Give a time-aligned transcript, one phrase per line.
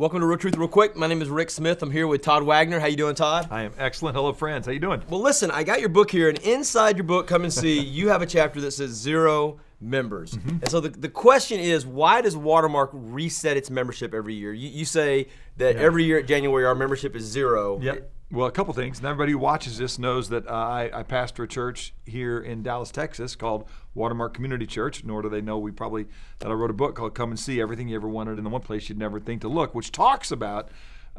[0.00, 0.96] Welcome to Real Truth Real Quick.
[0.96, 1.82] My name is Rick Smith.
[1.82, 2.80] I'm here with Todd Wagner.
[2.80, 3.48] How you doing, Todd?
[3.50, 4.16] I am excellent.
[4.16, 4.64] Hello, friends.
[4.64, 5.02] How you doing?
[5.10, 8.08] Well, listen, I got your book here, and inside your book, come and see, you
[8.08, 10.32] have a chapter that says zero members.
[10.32, 10.48] Mm-hmm.
[10.62, 14.54] And so the, the question is, why does Watermark reset its membership every year?
[14.54, 15.28] You, you say
[15.58, 15.82] that yeah.
[15.82, 17.78] every year at January our membership is zero.
[17.82, 18.10] Yep.
[18.32, 18.98] Well, a couple things.
[18.98, 22.62] And everybody who watches this knows that uh, I, I, pastor a church here in
[22.62, 25.02] Dallas, Texas called Watermark Community Church.
[25.02, 26.06] Nor do they know we probably
[26.38, 28.50] that I wrote a book called "Come and See Everything You Ever Wanted in the
[28.50, 30.68] One Place You'd Never Think to Look," which talks about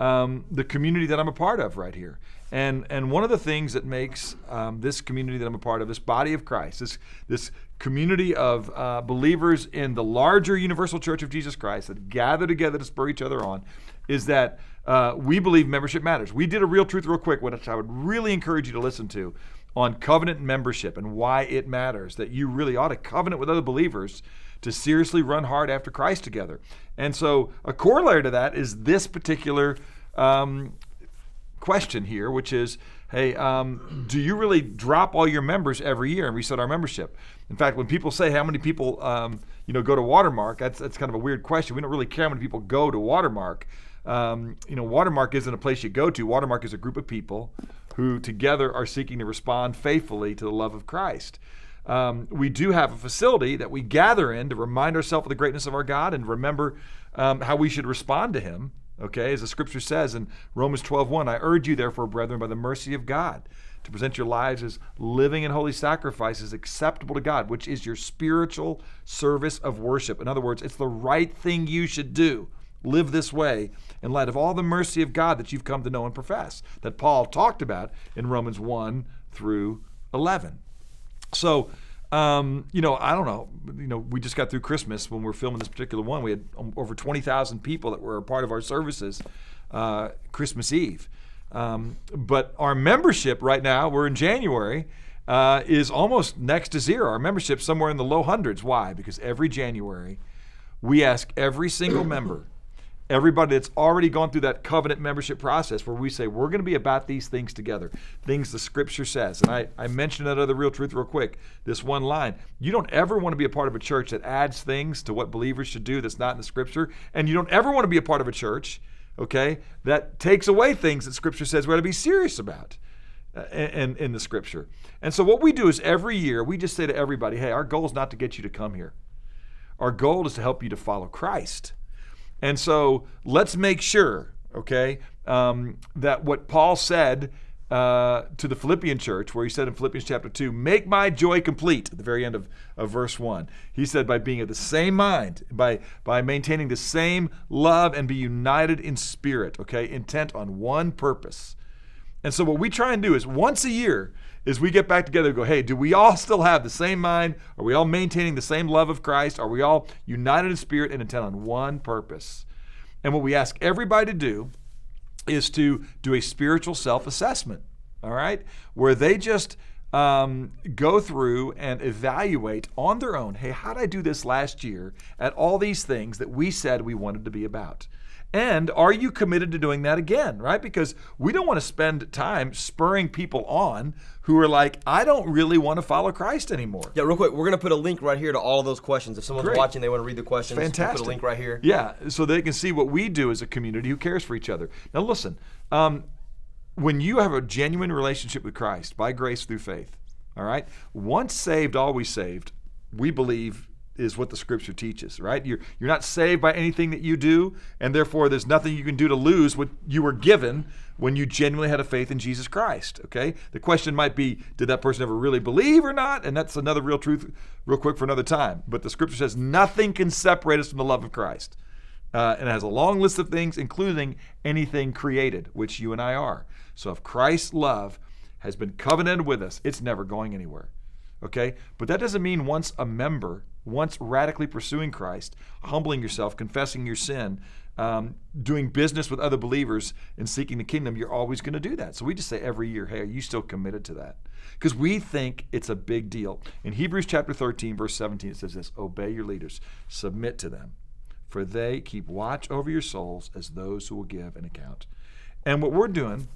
[0.02, 2.18] um, the community that I'm a part of right here.
[2.52, 5.82] And and one of the things that makes um, this community that I'm a part
[5.82, 6.98] of, this body of Christ, this
[7.28, 12.48] this community of uh, believers in the larger universal church of Jesus Christ that gather
[12.48, 13.64] together to spur each other on,
[14.08, 16.34] is that uh, we believe membership matters.
[16.34, 19.08] We did a real truth real quick, which I would really encourage you to listen
[19.10, 19.36] to
[19.76, 22.16] on covenant membership and why it matters.
[22.16, 24.24] That you really ought to covenant with other believers
[24.62, 26.60] to seriously run hard after Christ together.
[26.98, 29.78] And so, a corollary to that is this particular
[30.16, 30.74] um,
[31.60, 32.78] question here, which is
[33.12, 37.18] hey, um, do you really drop all your members every year and reset our membership?
[37.50, 40.80] In fact, when people say how many people um, you know go to Watermark, that's
[40.80, 41.76] that's kind of a weird question.
[41.76, 43.68] We don't really care how many people go to Watermark
[44.06, 46.26] um, you know, Watermark isn't a place you go to.
[46.26, 47.54] Watermark is a group of people
[47.96, 51.40] who together are seeking to respond faithfully to the love of Christ.
[51.86, 55.36] Um, we do have a facility that we gather in to remind ourselves of the
[55.36, 56.78] greatness of our God and remember
[57.16, 58.72] um, how we should respond to Him.
[59.02, 62.56] Okay, as the Scripture says in Romans 12:1, I urge you, therefore, brethren, by the
[62.56, 63.50] mercy of God,
[63.84, 67.96] to present your lives as living and holy sacrifices acceptable to God, which is your
[67.96, 70.22] spiritual service of worship.
[70.22, 72.48] In other words, it's the right thing you should do
[72.84, 75.90] live this way in light of all the mercy of God that you've come to
[75.90, 80.60] know and profess, that Paul talked about in Romans 1 through 11.
[81.34, 81.70] So,
[82.12, 83.50] um, you know, I don't know.
[83.78, 86.24] You know, we just got through Christmas when we are filming this particular one.
[86.24, 86.44] We had
[86.76, 89.22] over 20,000 people that were a part of our services
[89.72, 91.10] uh, Christmas Eve.
[91.52, 94.88] Um, but our membership right now, we're in January,
[95.28, 97.10] uh, is almost next to zero.
[97.10, 98.64] Our membership somewhere in the low hundreds.
[98.64, 98.94] Why?
[98.94, 100.18] Because every January,
[100.82, 102.48] we ask every single member
[103.12, 106.64] everybody that's already gone through that covenant membership process where we say we're going to
[106.64, 107.92] be about these things together.
[108.24, 109.42] Things the scripture says.
[109.42, 111.38] And i, I mentioned that other real truth real quick.
[111.66, 112.36] This one line.
[112.60, 115.14] You don't ever want to be a part of a church that adds things to
[115.14, 117.90] what believers should do that's not in the scripture and you don't ever want to
[117.90, 118.82] be a part of a church
[119.20, 122.78] okay that takes away things that scripture says we ought to be serious about
[123.36, 124.70] uh, in, in the scripture.
[125.02, 127.66] And so what we do is every year we just say to everybody hey our
[127.66, 128.94] goal is not to get you to come here.
[129.80, 131.74] Our goal is to help you to follow christ
[132.42, 137.32] and so let's make sure, okay, um, that what Paul said
[137.72, 141.40] uh, to the Philippian church, where he said in Philippians chapter 2, make my joy
[141.40, 143.48] complete, at the very end of, of verse 1.
[143.72, 148.10] He said, by being of the same mind, by, by maintaining the same love and
[148.10, 151.56] be united in spirit, okay, intent on one purpose.
[152.24, 154.14] And so what we try and do is once a year,
[154.46, 157.00] is we get back together and go, hey, do we all still have the same
[157.00, 157.36] mind?
[157.58, 159.40] Are we all maintaining the same love of Christ?
[159.40, 162.46] Are we all united in spirit and intent on one purpose?
[163.04, 164.50] And what we ask everybody to do
[165.28, 167.62] is to do a spiritual self assessment,
[168.04, 168.42] all right?
[168.74, 169.58] Where they just
[169.94, 174.64] um, go through and evaluate on their own hey, how did I do this last
[174.64, 177.88] year at all these things that we said we wanted to be about?
[178.34, 180.62] And are you committed to doing that again, right?
[180.62, 185.30] Because we don't want to spend time spurring people on who are like, I don't
[185.30, 186.92] really want to follow Christ anymore.
[186.96, 188.80] Yeah, real quick, we're going to put a link right here to all of those
[188.80, 189.18] questions.
[189.18, 189.58] If someone's Great.
[189.58, 190.96] watching, they want to read the questions, Fantastic.
[190.96, 191.60] We'll put a link right here.
[191.62, 194.50] Yeah, so they can see what we do as a community who cares for each
[194.50, 194.70] other.
[194.94, 195.38] Now, listen,
[195.72, 196.06] um,
[196.84, 199.98] when you have a genuine relationship with Christ by grace through faith,
[200.36, 202.52] all right, once saved, always saved,
[202.94, 205.46] we believe is what the scripture teaches, right?
[205.46, 208.96] You're, you're not saved by anything that you do, and therefore there's nothing you can
[208.96, 210.66] do to lose what you were given
[210.98, 213.34] when you genuinely had a faith in Jesus Christ, okay?
[213.52, 216.26] The question might be, did that person ever really believe or not?
[216.26, 217.32] And that's another real truth,
[217.66, 218.64] real quick for another time.
[218.68, 221.58] But the scripture says nothing can separate us from the love of Christ.
[222.14, 226.02] Uh, and it has a long list of things, including anything created, which you and
[226.02, 226.46] I are.
[226.76, 228.00] So if Christ's love
[228.40, 230.70] has been covenanted with us, it's never going anywhere.
[231.24, 231.56] Okay?
[231.78, 236.96] But that doesn't mean once a member once radically pursuing Christ, humbling yourself, confessing your
[236.96, 237.40] sin,
[237.78, 241.76] um, doing business with other believers, and seeking the kingdom, you're always going to do
[241.76, 241.96] that.
[241.96, 244.18] So we just say every year, hey, are you still committed to that?
[244.54, 246.42] Because we think it's a big deal.
[246.64, 250.74] In Hebrews chapter 13, verse 17, it says this Obey your leaders, submit to them,
[251.32, 254.86] for they keep watch over your souls as those who will give an account.
[255.46, 256.28] And what we're doing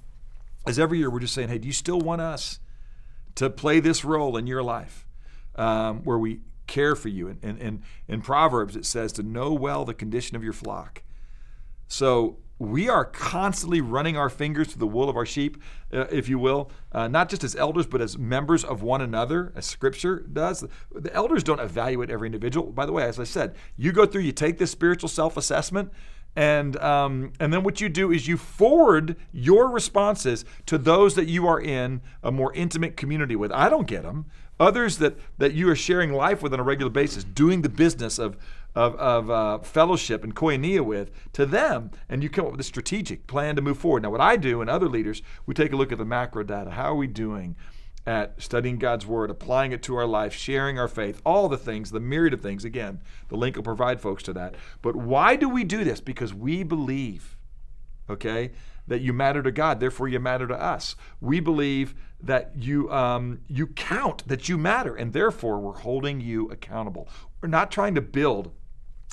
[0.66, 2.60] is every year we're just saying, hey, do you still want us
[3.34, 5.06] to play this role in your life?
[5.54, 7.28] Um, where we care for you.
[7.28, 11.02] And, and, and in Proverbs, it says to know well the condition of your flock.
[11.88, 15.62] So we are constantly running our fingers through the wool of our sheep,
[15.92, 19.52] uh, if you will, uh, not just as elders, but as members of one another,
[19.54, 20.64] as Scripture does.
[20.94, 22.72] The elders don't evaluate every individual.
[22.72, 25.92] By the way, as I said, you go through, you take this spiritual self assessment.
[26.36, 31.26] And um, and then what you do is you forward your responses to those that
[31.26, 33.50] you are in a more intimate community with.
[33.52, 34.26] I don't get them.
[34.60, 38.18] Others that that you are sharing life with on a regular basis, doing the business
[38.18, 38.36] of
[38.74, 42.64] of, of uh, fellowship and koinonia with to them, and you come up with a
[42.64, 44.02] strategic plan to move forward.
[44.02, 46.70] Now, what I do and other leaders, we take a look at the macro data.
[46.72, 47.56] How are we doing?
[48.06, 51.90] At studying God's Word, applying it to our life, sharing our faith, all the things,
[51.90, 52.64] the myriad of things.
[52.64, 54.54] Again, the link will provide folks to that.
[54.80, 56.00] But why do we do this?
[56.00, 57.36] Because we believe,
[58.08, 58.52] okay,
[58.86, 60.94] that you matter to God, therefore you matter to us.
[61.20, 66.48] We believe that you um, you count, that you matter, and therefore we're holding you
[66.50, 67.08] accountable.
[67.40, 68.52] We're not trying to build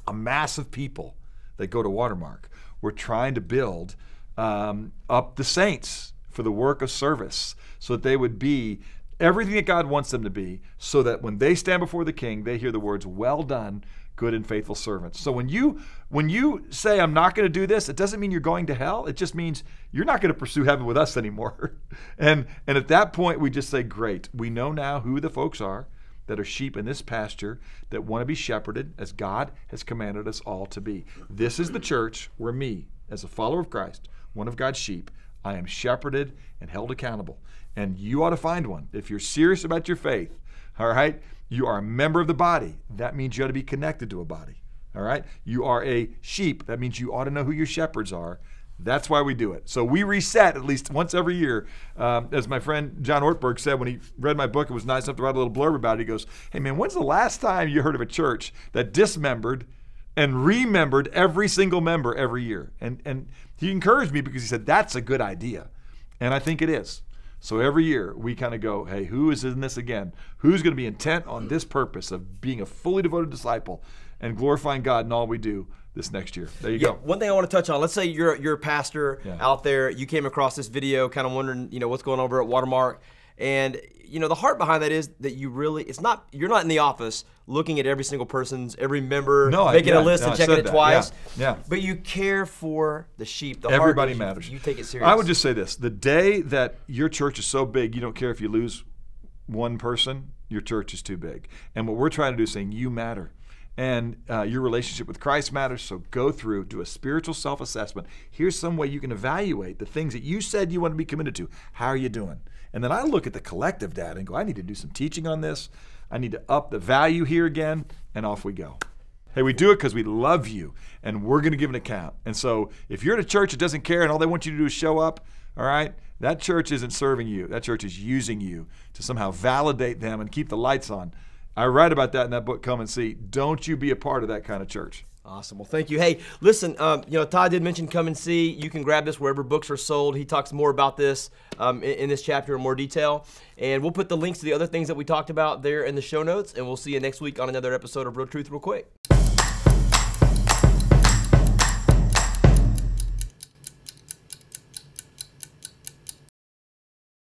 [0.08, 1.18] a mass of people
[1.58, 2.50] that go to Watermark.
[2.82, 3.96] We're trying to build
[4.38, 8.80] um, up the saints for the work of service so that they would be
[9.20, 12.44] everything that God wants them to be, so that when they stand before the king,
[12.44, 13.84] they hear the words, Well done,
[14.16, 15.20] good and faithful servants.
[15.20, 18.32] So when you when you say I'm not going to do this, it doesn't mean
[18.32, 19.06] you're going to hell.
[19.06, 21.76] It just means you're not going to pursue heaven with us anymore.
[22.18, 25.62] and and at that point we just say, Great, we know now who the folks
[25.62, 25.88] are
[26.28, 27.60] that are sheep in this pasture
[27.90, 31.06] that want to be shepherded as God has commanded us all to be.
[31.30, 35.12] This is the church where me, as a follower of Christ, one of God's sheep,
[35.44, 37.40] I am shepherded and held accountable.
[37.76, 38.88] And you ought to find one.
[38.94, 40.38] If you're serious about your faith,
[40.80, 42.80] all right, you are a member of the body.
[42.90, 44.62] That means you ought to be connected to a body.
[44.96, 45.26] All right?
[45.44, 46.66] You are a sheep.
[46.68, 48.40] That means you ought to know who your shepherds are.
[48.80, 49.70] That's why we do it.
[49.70, 51.68] So we reset at least once every year.
[51.96, 55.06] Um, as my friend John Ortberg said when he read my book, it was nice
[55.06, 56.00] enough to write a little blurb about it.
[56.00, 59.66] He goes, Hey man, when's the last time you heard of a church that dismembered
[60.16, 62.72] and remembered every single member every year?
[62.80, 65.70] And, and he encouraged me because he said, That's a good idea.
[66.20, 67.02] And I think it is.
[67.40, 70.14] So every year we kind of go, hey, who is in this again?
[70.38, 73.84] Who's going to be intent on this purpose of being a fully devoted disciple
[74.22, 75.68] and glorifying God in all we do?
[75.96, 76.50] this next year.
[76.62, 76.94] There you yeah, go.
[77.04, 77.80] One thing I want to touch on.
[77.80, 79.38] Let's say you're you're a pastor Yeah.
[79.40, 79.90] out there.
[79.92, 82.48] You came across this video, kind of wondering, you know, what's going on over at
[82.48, 83.02] Watermark,
[83.38, 86.62] and you know the heart behind that is that you really it's not you're not
[86.62, 90.04] in the office looking at every single person's every member No, I- making yeah, a
[90.04, 90.72] list no, and checking it that.
[90.72, 91.64] twice Yeah, yeah.
[91.68, 94.50] but you care for the sheep the Everybody is- matters.
[94.50, 97.46] you take it serious I would just say this: the day that your church is
[97.46, 98.84] so big, you don't care if you lose
[99.48, 100.32] one person.
[100.50, 101.48] Your church is too big.
[101.74, 103.32] And what we're trying to do is saying you matter.
[103.76, 105.82] And uh, your relationship with Christ matters.
[105.82, 108.08] So go through, do a spiritual self assessment.
[108.30, 111.06] Here's some way you can evaluate the things that you said you want to be
[111.06, 111.50] committed to.
[111.74, 112.42] How are you doing?
[112.72, 114.92] And then I look at the collective data and go, I need to do some
[114.92, 115.70] teaching on this.
[116.12, 117.86] I need to up the value here again.
[118.14, 118.78] And off we go.
[119.34, 122.14] Hey, we do it because we love you and we're going to give an account.
[122.24, 124.52] And so if you're at a church that doesn't care and all they want you
[124.52, 125.26] to do is show up,
[125.58, 127.48] all right, that church isn't serving you.
[127.48, 131.14] That church is using you to somehow validate them and keep the lights on.
[131.56, 133.14] I write about that in that book, Come and See.
[133.14, 135.06] Don't you be a part of that kind of church.
[135.26, 135.58] Awesome.
[135.58, 136.00] Well, thank you.
[136.00, 138.52] Hey, listen, um, you know, Todd did mention come and see.
[138.52, 140.18] You can grab this wherever books are sold.
[140.18, 141.30] He talks more about this
[141.60, 143.26] um, in, in this chapter in more detail.
[143.58, 145.96] And we'll put the links to the other things that we talked about there in
[145.96, 146.56] the show notes.
[146.56, 148.92] And we'll see you next week on another episode of Real Truth Real Quick.